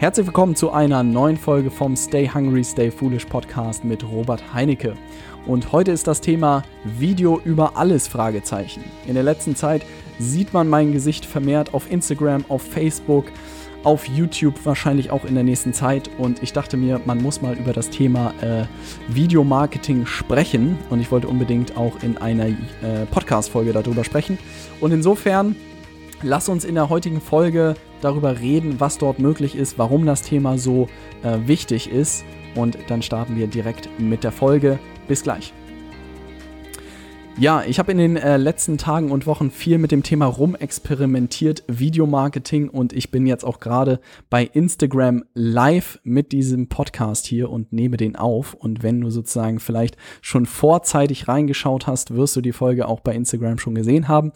[0.00, 4.94] Herzlich willkommen zu einer neuen Folge vom Stay Hungry, Stay Foolish Podcast mit Robert Heinecke.
[5.46, 8.82] Und heute ist das Thema Video über alles Fragezeichen.
[9.06, 9.84] In der letzten Zeit
[10.18, 13.26] sieht man mein Gesicht vermehrt auf Instagram, auf Facebook,
[13.84, 16.08] auf YouTube wahrscheinlich auch in der nächsten Zeit.
[16.16, 18.64] Und ich dachte mir, man muss mal über das Thema äh,
[19.08, 20.78] Videomarketing sprechen.
[20.88, 22.54] Und ich wollte unbedingt auch in einer äh,
[23.10, 24.38] Podcast-Folge darüber sprechen.
[24.80, 25.56] Und insofern,
[26.22, 30.58] lass uns in der heutigen Folge darüber reden, was dort möglich ist, warum das Thema
[30.58, 30.88] so
[31.22, 32.24] äh, wichtig ist.
[32.54, 34.78] Und dann starten wir direkt mit der Folge.
[35.06, 35.52] Bis gleich.
[37.38, 41.64] Ja, ich habe in den äh, letzten Tagen und Wochen viel mit dem Thema rumexperimentiert,
[41.68, 47.72] Videomarketing und ich bin jetzt auch gerade bei Instagram live mit diesem Podcast hier und
[47.72, 48.52] nehme den auf.
[48.52, 53.14] Und wenn du sozusagen vielleicht schon vorzeitig reingeschaut hast, wirst du die Folge auch bei
[53.14, 54.32] Instagram schon gesehen haben.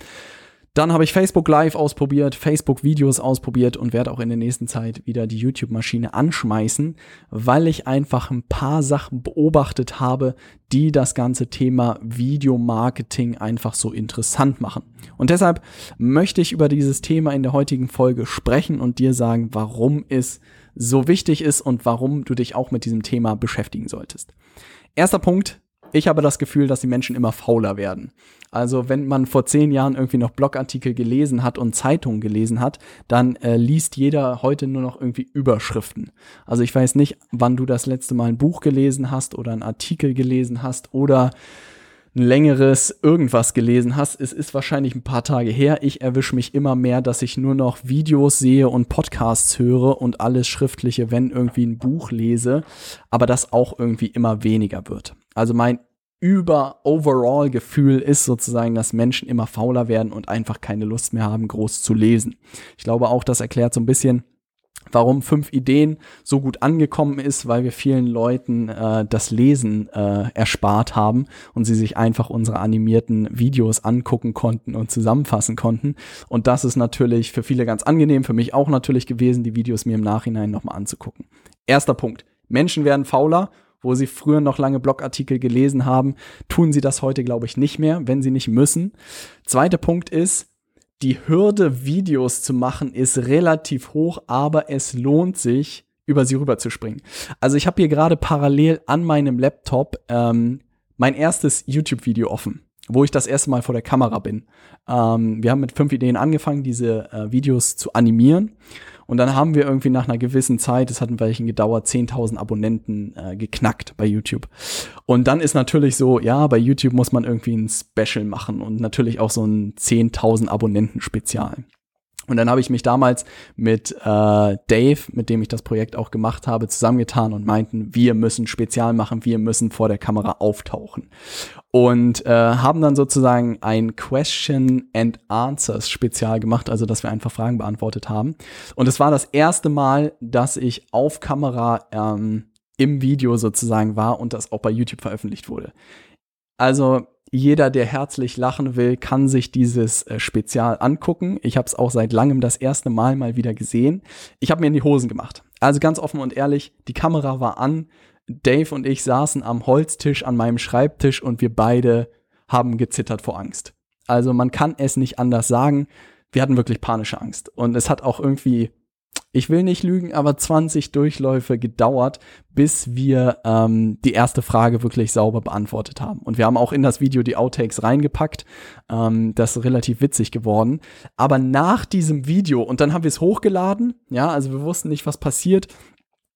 [0.75, 4.67] Dann habe ich Facebook Live ausprobiert, Facebook Videos ausprobiert und werde auch in der nächsten
[4.67, 6.97] Zeit wieder die YouTube-Maschine anschmeißen,
[7.31, 10.35] weil ich einfach ein paar Sachen beobachtet habe,
[10.73, 14.83] die das ganze Thema Videomarketing einfach so interessant machen.
[15.17, 15.63] Und deshalb
[15.97, 20.41] möchte ich über dieses Thema in der heutigen Folge sprechen und dir sagen, warum es
[20.75, 24.35] so wichtig ist und warum du dich auch mit diesem Thema beschäftigen solltest.
[24.97, 25.61] Erster Punkt,
[25.95, 28.11] ich habe das Gefühl, dass die Menschen immer fauler werden.
[28.51, 32.79] Also wenn man vor zehn Jahren irgendwie noch Blogartikel gelesen hat und Zeitungen gelesen hat,
[33.09, 36.11] dann äh, liest jeder heute nur noch irgendwie Überschriften.
[36.47, 39.63] Also ich weiß nicht, wann du das letzte Mal ein Buch gelesen hast oder einen
[39.63, 41.31] Artikel gelesen hast oder
[42.17, 44.21] ein längeres irgendwas gelesen hast.
[44.21, 45.79] Es ist wahrscheinlich ein paar Tage her.
[45.83, 50.21] Ich erwische mich immer mehr, dass ich nur noch Videos sehe und Podcasts höre und
[50.21, 52.63] alles Schriftliche, wenn irgendwie ein Buch lese,
[53.11, 55.17] aber das auch irgendwie immer weniger wird.
[55.35, 55.81] Also mein
[56.21, 61.25] über overall Gefühl ist sozusagen, dass Menschen immer fauler werden und einfach keine Lust mehr
[61.25, 62.37] haben, groß zu lesen.
[62.79, 64.25] Ich glaube auch, das erklärt so ein bisschen,
[64.91, 70.31] warum fünf Ideen so gut angekommen ist, weil wir vielen Leuten äh, das Lesen äh,
[70.33, 75.95] erspart haben und sie sich einfach unsere animierten Videos angucken konnten und zusammenfassen konnten.
[76.29, 79.85] Und das ist natürlich für viele ganz angenehm, für mich auch natürlich gewesen, die Videos
[79.85, 81.27] mir im Nachhinein nochmal anzugucken.
[81.67, 82.25] Erster Punkt.
[82.49, 83.51] Menschen werden fauler
[83.85, 86.15] wo sie früher noch lange Blogartikel gelesen haben,
[86.49, 88.93] tun sie das heute, glaube ich, nicht mehr, wenn sie nicht müssen.
[89.45, 90.49] Zweiter Punkt ist,
[91.03, 96.59] die Hürde, Videos zu machen, ist relativ hoch, aber es lohnt sich, über sie rüber
[96.59, 97.03] zu springen.
[97.41, 100.61] Also ich habe hier gerade parallel an meinem Laptop ähm,
[100.97, 104.45] mein erstes YouTube-Video offen, wo ich das erste Mal vor der Kamera bin.
[104.89, 108.53] Ähm, wir haben mit fünf Ideen angefangen, diese äh, Videos zu animieren.
[109.07, 112.39] Und dann haben wir irgendwie nach einer gewissen Zeit, es hat ein Weilchen gedauert, 10.000
[112.39, 114.49] Abonnenten äh, geknackt bei YouTube.
[115.07, 118.81] Und dann ist natürlich so, ja, bei YouTube muss man irgendwie ein Special machen und
[118.81, 121.65] natürlich auch so ein 10.000 Abonnenten Spezial.
[122.27, 123.25] Und dann habe ich mich damals
[123.57, 128.15] mit äh, Dave, mit dem ich das Projekt auch gemacht habe, zusammengetan und meinten, wir
[128.15, 131.11] müssen Spezial machen, wir müssen vor der Kamera auftauchen.
[131.71, 137.33] Und äh, haben dann sozusagen ein Question and Answers Spezial gemacht, also dass wir einfach
[137.33, 138.37] Fragen beantwortet haben.
[138.77, 142.47] Und es war das erste Mal, dass ich auf Kamera ähm,
[142.77, 145.73] im Video sozusagen war und das auch bei YouTube veröffentlicht wurde.
[146.57, 151.41] Also jeder, der herzlich lachen will, kann sich dieses äh, Spezial angucken.
[151.43, 154.03] Ich habe es auch seit langem das erste Mal mal wieder gesehen.
[154.39, 155.43] Ich habe mir in die Hosen gemacht.
[155.59, 157.89] Also ganz offen und ehrlich, die Kamera war an.
[158.29, 162.09] Dave und ich saßen am Holztisch an meinem Schreibtisch und wir beide
[162.47, 163.75] haben gezittert vor Angst.
[164.07, 165.89] Also man kann es nicht anders sagen.
[166.31, 167.49] Wir hatten wirklich panische Angst.
[167.57, 168.71] Und es hat auch irgendwie
[169.35, 172.21] ich will nicht lügen, aber 20 Durchläufe gedauert,
[172.51, 176.21] bis wir ähm, die erste Frage wirklich sauber beantwortet haben.
[176.21, 178.45] Und wir haben auch in das Video die Outtakes reingepackt.
[178.89, 180.81] Ähm, das ist relativ witzig geworden.
[181.17, 185.05] Aber nach diesem Video, und dann haben wir es hochgeladen, ja, also wir wussten nicht,
[185.05, 185.67] was passiert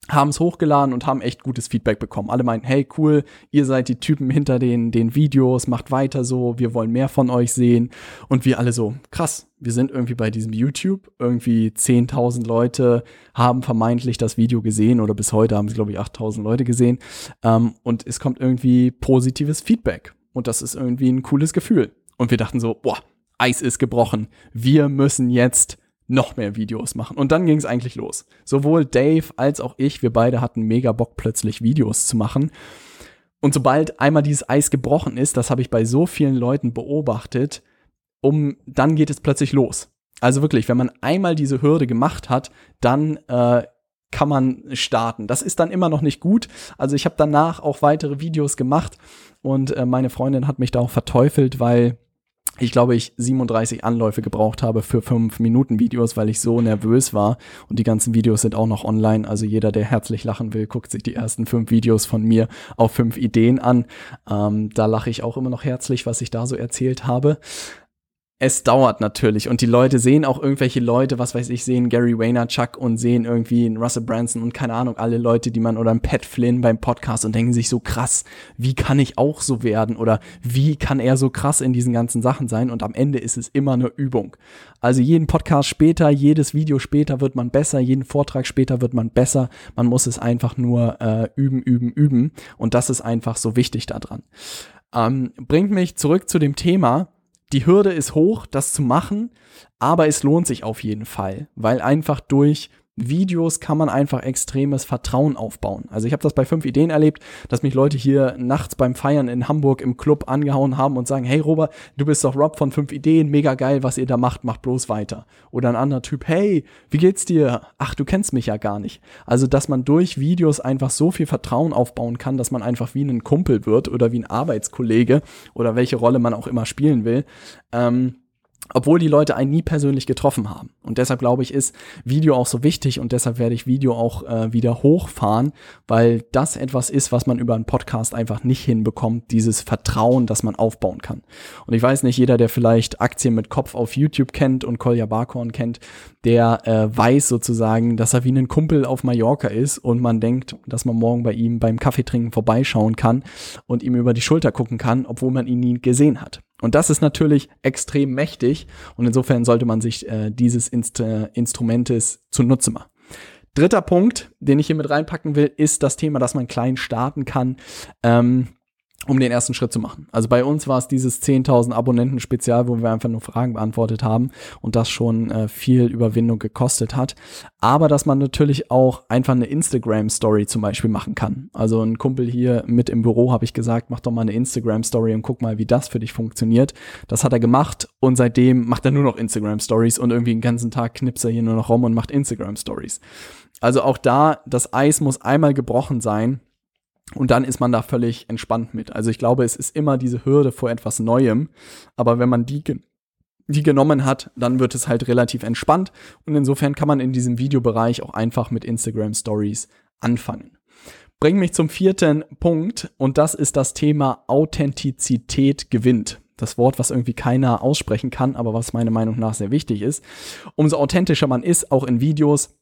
[0.09, 2.31] haben es hochgeladen und haben echt gutes Feedback bekommen.
[2.31, 6.59] Alle meinten, hey, cool, ihr seid die Typen hinter den, den Videos, macht weiter so,
[6.59, 7.91] wir wollen mehr von euch sehen.
[8.29, 13.05] Und wir alle so, krass, wir sind irgendwie bei diesem YouTube, irgendwie 10.000 Leute
[13.35, 16.99] haben vermeintlich das Video gesehen oder bis heute haben sie, glaube ich, 8.000 Leute gesehen.
[17.43, 20.15] Ähm, und es kommt irgendwie positives Feedback.
[20.32, 21.93] Und das ist irgendwie ein cooles Gefühl.
[22.17, 22.99] Und wir dachten so, boah,
[23.38, 24.29] Eis ist gebrochen.
[24.53, 27.16] Wir müssen jetzt noch mehr Videos machen.
[27.16, 28.26] Und dann ging es eigentlich los.
[28.44, 32.50] Sowohl Dave als auch ich, wir beide hatten mega Bock, plötzlich Videos zu machen.
[33.40, 37.62] Und sobald einmal dieses Eis gebrochen ist, das habe ich bei so vielen Leuten beobachtet,
[38.20, 39.90] um dann geht es plötzlich los.
[40.20, 42.50] Also wirklich, wenn man einmal diese Hürde gemacht hat,
[42.81, 43.62] dann äh,
[44.10, 45.26] kann man starten.
[45.26, 46.49] Das ist dann immer noch nicht gut.
[46.78, 48.99] Also ich habe danach auch weitere Videos gemacht
[49.43, 51.99] und äh, meine Freundin hat mich da auch verteufelt, weil
[52.58, 57.14] ich glaube, ich 37 Anläufe gebraucht habe für 5 Minuten Videos, weil ich so nervös
[57.14, 57.38] war.
[57.69, 59.28] Und die ganzen Videos sind auch noch online.
[59.28, 62.93] Also jeder, der herzlich lachen will, guckt sich die ersten fünf Videos von mir auf
[62.93, 63.87] fünf Ideen an.
[64.28, 67.38] Ähm, da lache ich auch immer noch herzlich, was ich da so erzählt habe
[68.40, 69.49] es dauert natürlich.
[69.49, 73.25] Und die Leute sehen auch irgendwelche Leute, was weiß ich, sehen Gary Vaynerchuk und sehen
[73.25, 76.79] irgendwie Russell Branson und keine Ahnung, alle Leute, die man oder ein Pat Flynn beim
[76.79, 78.23] Podcast und denken sich so krass,
[78.56, 79.96] wie kann ich auch so werden?
[79.96, 82.70] Oder wie kann er so krass in diesen ganzen Sachen sein?
[82.70, 84.37] Und am Ende ist es immer eine Übung.
[84.81, 89.11] Also jeden Podcast später, jedes Video später wird man besser, jeden Vortrag später wird man
[89.11, 92.31] besser, man muss es einfach nur äh, üben, üben, üben.
[92.56, 94.23] Und das ist einfach so wichtig daran.
[94.94, 97.08] Ähm, bringt mich zurück zu dem Thema,
[97.53, 99.31] die Hürde ist hoch, das zu machen,
[99.79, 102.71] aber es lohnt sich auf jeden Fall, weil einfach durch
[103.06, 105.85] Videos kann man einfach extremes Vertrauen aufbauen.
[105.91, 109.29] Also ich habe das bei fünf Ideen erlebt, dass mich Leute hier nachts beim Feiern
[109.29, 112.73] in Hamburg im Club angehauen haben und sagen, hey Robert, du bist doch Rob von
[112.73, 115.27] fünf Ideen, mega geil, was ihr da macht, mach bloß weiter.
[115.50, 117.62] Oder ein anderer Typ, hey, wie geht's dir?
[117.79, 119.01] Ach, du kennst mich ja gar nicht.
[119.27, 123.05] Also, dass man durch Videos einfach so viel Vertrauen aufbauen kann, dass man einfach wie
[123.05, 125.23] ein Kumpel wird oder wie ein Arbeitskollege
[125.55, 127.25] oder welche Rolle man auch immer spielen will.
[127.73, 128.17] Ähm,
[128.75, 130.70] obwohl die Leute einen nie persönlich getroffen haben.
[130.82, 131.75] Und deshalb glaube ich, ist
[132.05, 135.53] Video auch so wichtig und deshalb werde ich Video auch äh, wieder hochfahren,
[135.87, 140.43] weil das etwas ist, was man über einen Podcast einfach nicht hinbekommt, dieses Vertrauen, das
[140.43, 141.23] man aufbauen kann.
[141.67, 145.06] Und ich weiß nicht, jeder, der vielleicht Aktien mit Kopf auf YouTube kennt und Kolja
[145.06, 145.81] Barkhorn kennt,
[146.25, 150.56] der äh, weiß sozusagen, dass er wie ein Kumpel auf Mallorca ist und man denkt,
[150.67, 153.25] dass man morgen bei ihm beim Kaffeetrinken vorbeischauen kann
[153.67, 156.41] und ihm über die Schulter gucken kann, obwohl man ihn nie gesehen hat.
[156.60, 158.66] Und das ist natürlich extrem mächtig
[158.96, 162.90] und insofern sollte man sich äh, dieses Inst äh, Instrumentes zunutze machen.
[163.55, 167.25] Dritter Punkt, den ich hier mit reinpacken will, ist das Thema, dass man klein starten
[167.25, 167.56] kann.
[168.02, 168.49] Ähm,
[169.08, 170.06] um den ersten Schritt zu machen.
[170.12, 174.02] Also bei uns war es dieses 10.000 Abonnenten Spezial, wo wir einfach nur Fragen beantwortet
[174.02, 177.14] haben und das schon äh, viel Überwindung gekostet hat.
[177.60, 181.50] Aber dass man natürlich auch einfach eine Instagram Story zum Beispiel machen kann.
[181.52, 184.84] Also ein Kumpel hier mit im Büro habe ich gesagt, mach doch mal eine Instagram
[184.84, 186.75] Story und guck mal, wie das für dich funktioniert.
[187.08, 190.40] Das hat er gemacht und seitdem macht er nur noch Instagram Stories und irgendwie den
[190.40, 193.00] ganzen Tag knipst er hier nur noch rum und macht Instagram Stories.
[193.60, 196.40] Also auch da, das Eis muss einmal gebrochen sein
[197.14, 198.94] und dann ist man da völlig entspannt mit.
[198.94, 201.49] Also ich glaube, es ist immer diese Hürde vor etwas Neuem.
[201.96, 202.62] Aber wenn man die,
[203.46, 205.93] die genommen hat, dann wird es halt relativ entspannt.
[206.26, 209.69] Und insofern kann man in diesem Videobereich auch einfach mit Instagram Stories
[210.00, 210.58] anfangen.
[211.20, 212.93] Bring mich zum vierten Punkt.
[212.99, 216.20] Und das ist das Thema Authentizität gewinnt.
[216.37, 220.05] Das Wort, was irgendwie keiner aussprechen kann, aber was meiner Meinung nach sehr wichtig ist.
[220.55, 222.57] Umso authentischer man ist, auch in Videos,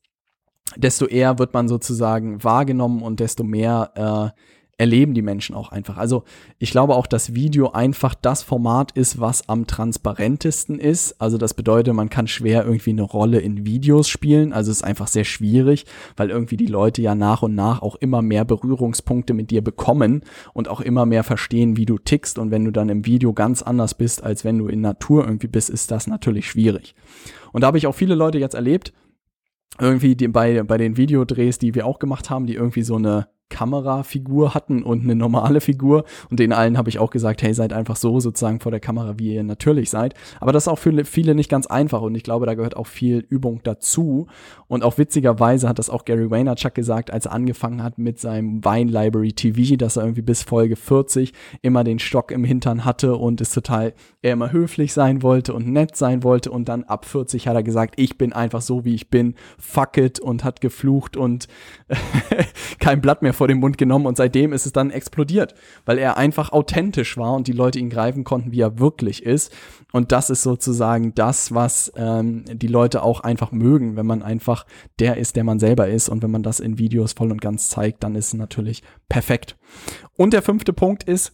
[0.76, 4.40] desto eher wird man sozusagen wahrgenommen und desto mehr äh,
[4.78, 5.96] erleben die Menschen auch einfach.
[5.96, 6.25] Also
[6.58, 11.20] ich glaube auch, dass Video einfach das Format ist, was am transparentesten ist.
[11.20, 14.52] Also das bedeutet, man kann schwer irgendwie eine Rolle in Videos spielen.
[14.52, 15.87] Also es ist einfach sehr schwierig,
[16.17, 20.22] weil irgendwie die Leute ja nach und nach auch immer mehr Berührungspunkte mit dir bekommen
[20.52, 22.38] und auch immer mehr verstehen, wie du tickst.
[22.38, 25.49] Und wenn du dann im Video ganz anders bist, als wenn du in Natur irgendwie
[25.49, 26.94] bist, ist das natürlich schwierig.
[27.52, 28.93] Und da habe ich auch viele Leute jetzt erlebt,
[29.79, 33.29] irgendwie die, bei, bei den Videodrehs, die wir auch gemacht haben, die irgendwie so eine
[33.48, 36.04] Kamerafigur hatten und eine normale Figur.
[36.31, 39.19] Und den allen habe ich auch gesagt, hey, seid einfach so sozusagen vor der Kamera,
[39.19, 40.14] wie ihr natürlich seid.
[40.40, 42.86] Aber das ist auch für viele nicht ganz einfach und ich glaube, da gehört auch
[42.86, 44.26] viel Übung dazu.
[44.69, 48.65] Und auch witzigerweise hat das auch Gary Vaynerchuk gesagt, als er angefangen hat mit seinem
[48.65, 53.17] Wine Library TV, dass er irgendwie bis Folge 40 immer den Stock im Hintern hatte
[53.17, 56.50] und es total, er immer höflich sein wollte und nett sein wollte.
[56.50, 59.96] Und dann ab 40 hat er gesagt, ich bin einfach so, wie ich bin, fuck
[59.98, 61.46] it und hat geflucht und
[62.81, 66.16] kein Blatt mehr vor den Mund genommen und seitdem ist es dann explodiert, weil er
[66.16, 69.52] einfach authentisch war und die Leute ihn greifen konnten, wie er wirklich ist.
[69.93, 74.66] Und das ist sozusagen das, was ähm, die Leute auch einfach mögen, wenn man einfach
[74.98, 76.08] der ist, der man selber ist.
[76.08, 79.56] Und wenn man das in Videos voll und ganz zeigt, dann ist es natürlich perfekt.
[80.16, 81.32] Und der fünfte Punkt ist,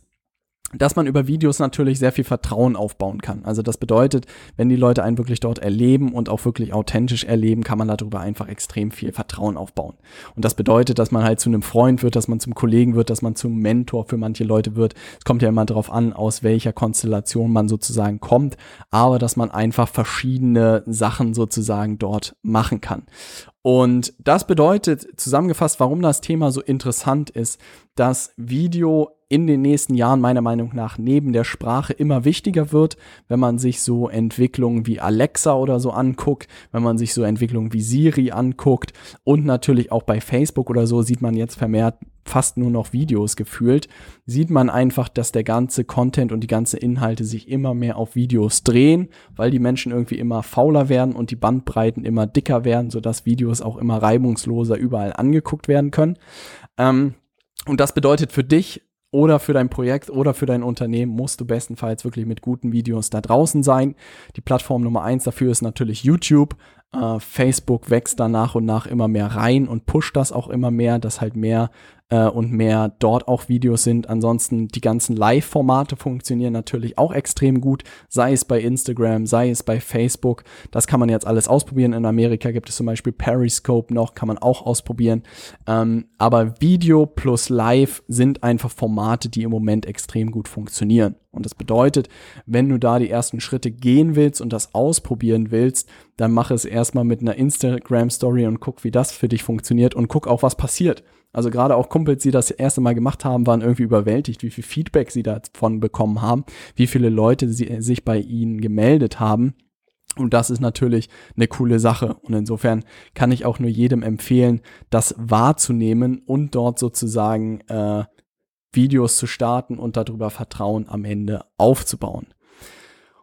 [0.73, 3.45] dass man über Videos natürlich sehr viel Vertrauen aufbauen kann.
[3.45, 4.27] Also das bedeutet,
[4.57, 8.21] wenn die Leute einen wirklich dort erleben und auch wirklich authentisch erleben, kann man darüber
[8.21, 9.95] einfach extrem viel Vertrauen aufbauen.
[10.35, 13.11] Und das bedeutet, dass man halt zu einem Freund wird, dass man zum Kollegen wird,
[13.11, 14.95] dass man zum Mentor für manche Leute wird.
[15.19, 18.57] Es kommt ja immer darauf an, aus welcher Konstellation man sozusagen kommt,
[18.91, 23.05] aber dass man einfach verschiedene Sachen sozusagen dort machen kann.
[23.63, 27.61] Und das bedeutet zusammengefasst, warum das Thema so interessant ist,
[27.95, 32.99] dass Video in den nächsten Jahren meiner Meinung nach neben der Sprache immer wichtiger wird,
[33.29, 37.73] wenn man sich so Entwicklungen wie Alexa oder so anguckt, wenn man sich so Entwicklungen
[37.73, 38.93] wie Siri anguckt
[39.25, 41.95] und natürlich auch bei Facebook oder so sieht man jetzt vermehrt
[42.27, 43.89] fast nur noch Videos gefühlt,
[44.27, 48.15] sieht man einfach, dass der ganze Content und die ganze Inhalte sich immer mehr auf
[48.15, 52.91] Videos drehen, weil die Menschen irgendwie immer fauler werden und die Bandbreiten immer dicker werden,
[52.91, 56.19] sodass Videos auch immer reibungsloser überall angeguckt werden können.
[56.77, 57.15] Ähm,
[57.67, 61.45] und das bedeutet für dich oder für dein Projekt oder für dein Unternehmen musst du
[61.45, 63.95] bestenfalls wirklich mit guten Videos da draußen sein.
[64.37, 66.57] Die Plattform Nummer eins dafür ist natürlich YouTube.
[66.93, 70.71] Äh, Facebook wächst da nach und nach immer mehr rein und pusht das auch immer
[70.71, 71.71] mehr, dass halt mehr
[72.13, 74.11] äh, und mehr dort auch Videos sind.
[74.11, 79.63] Ansonsten die ganzen Live-Formate funktionieren natürlich auch extrem gut, sei es bei Instagram, sei es
[79.63, 80.45] bei Facebook.
[80.71, 81.95] Das kann man jetzt alles ausprobieren.
[81.95, 85.23] In Amerika gibt es zum Beispiel Periscope noch, kann man auch ausprobieren.
[85.67, 91.15] Ähm, aber Video plus Live sind einfach Formate, die im Moment extrem gut funktionieren.
[91.31, 92.11] Und das bedeutet,
[92.45, 95.89] wenn du da die ersten Schritte gehen willst und das ausprobieren willst,
[96.19, 99.95] dann mach es erstmal mit einer Instagram Story und guck, wie das für dich funktioniert
[99.95, 101.03] und guck auch, was passiert.
[101.33, 104.65] Also gerade auch Kumpels, die das erste Mal gemacht haben, waren irgendwie überwältigt, wie viel
[104.65, 109.55] Feedback sie davon bekommen haben, wie viele Leute sie, sich bei ihnen gemeldet haben.
[110.17, 112.17] Und das ist natürlich eine coole Sache.
[112.23, 112.85] Und insofern
[113.15, 114.61] kann ich auch nur jedem empfehlen,
[114.91, 118.05] das wahrzunehmen und dort sozusagen äh,
[118.73, 122.27] Videos zu starten und darüber Vertrauen am Ende aufzubauen.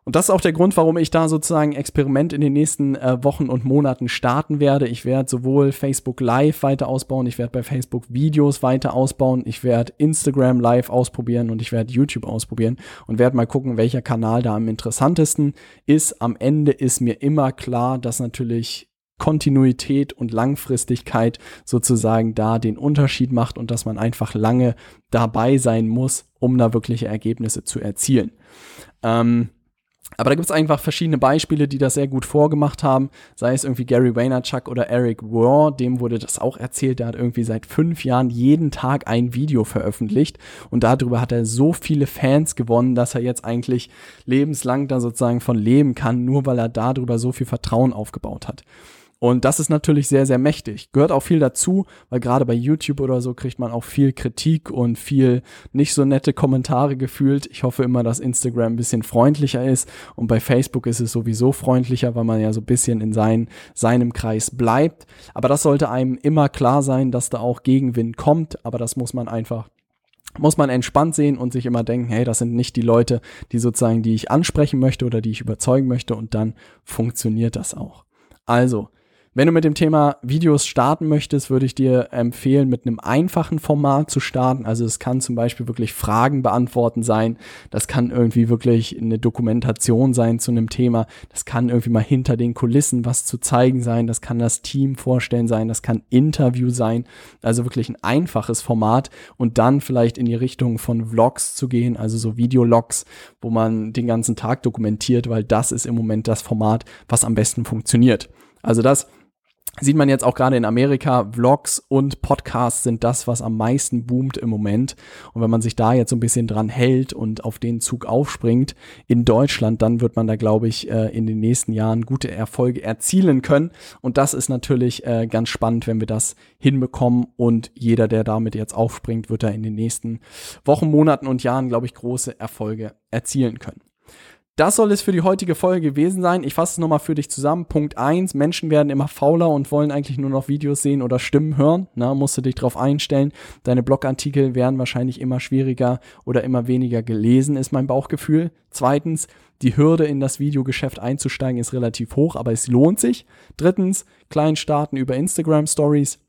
[0.10, 3.24] Und das ist auch der Grund, warum ich da sozusagen Experiment in den nächsten äh,
[3.24, 4.88] Wochen und Monaten starten werde.
[4.88, 9.64] Ich werde sowohl Facebook Live weiter ausbauen, ich werde bei Facebook Videos weiter ausbauen, ich
[9.64, 14.42] werde Instagram Live ausprobieren und ich werde YouTube ausprobieren und werde mal gucken, welcher Kanal
[14.42, 15.54] da am interessantesten
[15.86, 16.24] ist.
[16.24, 18.90] Am Ende ist mir immer klar, dass natürlich
[19.20, 24.74] Kontinuität und Langfristigkeit sozusagen da den Unterschied macht und dass man einfach lange
[25.12, 28.32] dabei sein muss, um da wirkliche Ergebnisse zu erzielen.
[29.04, 29.50] Ähm,
[30.20, 33.10] aber da gibt es einfach verschiedene Beispiele, die das sehr gut vorgemacht haben.
[33.38, 37.00] Sei es irgendwie Gary Vaynerchuk oder Eric Rohr, dem wurde das auch erzählt.
[37.00, 40.38] Der hat irgendwie seit fünf Jahren jeden Tag ein Video veröffentlicht.
[40.70, 43.90] Und darüber hat er so viele Fans gewonnen, dass er jetzt eigentlich
[44.26, 48.66] lebenslang da sozusagen von leben kann, nur weil er darüber so viel Vertrauen aufgebaut hat.
[49.20, 50.94] Und das ist natürlich sehr, sehr mächtig.
[50.94, 54.72] Gehört auch viel dazu, weil gerade bei YouTube oder so kriegt man auch viel Kritik
[54.72, 57.46] und viel nicht so nette Kommentare gefühlt.
[57.48, 61.52] Ich hoffe immer, dass Instagram ein bisschen freundlicher ist und bei Facebook ist es sowieso
[61.52, 65.06] freundlicher, weil man ja so ein bisschen in sein, seinem Kreis bleibt.
[65.34, 69.14] Aber das sollte einem immer klar sein, dass da auch Gegenwind kommt, aber das muss
[69.14, 69.70] man einfach
[70.38, 73.20] muss man entspannt sehen und sich immer denken, hey, das sind nicht die Leute,
[73.52, 77.74] die sozusagen, die ich ansprechen möchte oder die ich überzeugen möchte und dann funktioniert das
[77.74, 78.06] auch.
[78.46, 78.90] Also,
[79.40, 83.60] wenn du mit dem Thema Videos starten möchtest, würde ich dir empfehlen, mit einem einfachen
[83.60, 84.66] Format zu starten.
[84.66, 87.38] Also es kann zum Beispiel wirklich Fragen beantworten sein.
[87.70, 91.08] Das kann irgendwie wirklich eine Dokumentation sein zu einem Thema.
[91.30, 94.08] Das kann irgendwie mal hinter den Kulissen was zu zeigen sein.
[94.08, 95.70] Das kann das Team vorstellen sein.
[95.70, 97.06] Das kann Interview sein.
[97.42, 101.96] Also wirklich ein einfaches Format und dann vielleicht in die Richtung von Vlogs zu gehen,
[101.96, 103.06] also so Videologs,
[103.40, 107.36] wo man den ganzen Tag dokumentiert, weil das ist im Moment das Format, was am
[107.36, 108.28] besten funktioniert.
[108.62, 109.08] Also das
[109.82, 114.06] sieht man jetzt auch gerade in Amerika, Vlogs und Podcasts sind das, was am meisten
[114.06, 114.96] boomt im Moment.
[115.34, 118.06] Und wenn man sich da jetzt so ein bisschen dran hält und auf den Zug
[118.06, 118.76] aufspringt
[119.08, 122.84] in Deutschland, dann wird man da, glaube ich, äh, in den nächsten Jahren gute Erfolge
[122.84, 123.72] erzielen können.
[124.02, 127.28] Und das ist natürlich äh, ganz spannend, wenn wir das hinbekommen.
[127.38, 130.20] Und jeder, der damit jetzt aufspringt, wird da in den nächsten
[130.66, 133.89] Wochen, Monaten und Jahren, glaube ich, große Erfolge erzielen können.
[134.60, 136.44] Das soll es für die heutige Folge gewesen sein.
[136.44, 137.68] Ich fasse es nochmal für dich zusammen.
[137.68, 141.56] Punkt 1, Menschen werden immer fauler und wollen eigentlich nur noch Videos sehen oder Stimmen
[141.56, 141.88] hören.
[141.96, 143.32] Na, musst du dich darauf einstellen.
[143.64, 148.52] Deine Blogartikel werden wahrscheinlich immer schwieriger oder immer weniger gelesen, ist mein Bauchgefühl.
[148.70, 149.30] Zweitens,
[149.62, 153.26] die Hürde in das Videogeschäft einzusteigen ist relativ hoch, aber es lohnt sich.
[153.56, 156.20] Drittens, klein starten über Instagram Stories.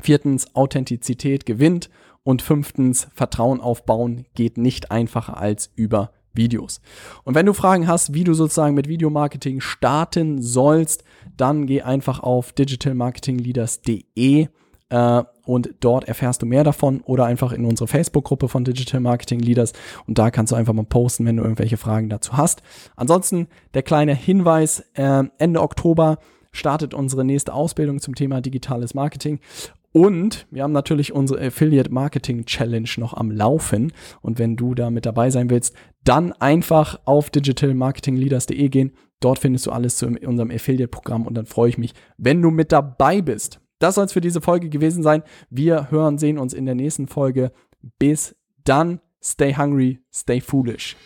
[0.00, 1.90] Viertens, Authentizität gewinnt.
[2.22, 6.80] Und fünftens, Vertrauen aufbauen geht nicht einfacher als über Videos.
[7.24, 11.04] Und wenn du Fragen hast, wie du sozusagen mit Videomarketing starten sollst,
[11.36, 14.48] dann geh einfach auf digitalmarketingleaders.de
[14.90, 19.40] äh, und dort erfährst du mehr davon oder einfach in unsere Facebook-Gruppe von Digital Marketing
[19.40, 19.72] Leaders
[20.06, 22.62] und da kannst du einfach mal posten, wenn du irgendwelche Fragen dazu hast.
[22.96, 26.18] Ansonsten der kleine Hinweis, äh, Ende Oktober
[26.52, 29.40] startet unsere nächste Ausbildung zum Thema digitales Marketing
[29.96, 33.92] und wir haben natürlich unsere Affiliate Marketing Challenge noch am Laufen.
[34.22, 35.72] Und wenn du da mit dabei sein willst,
[36.04, 38.92] dann einfach auf digitalmarketingleaders.de gehen.
[39.20, 42.72] Dort findest du alles zu unserem Affiliate-Programm und dann freue ich mich, wenn du mit
[42.72, 43.60] dabei bist.
[43.78, 45.22] Das soll es für diese Folge gewesen sein.
[45.50, 47.52] Wir hören, sehen uns in der nächsten Folge.
[47.98, 49.00] Bis dann.
[49.22, 50.96] stay hungry, stay foolish.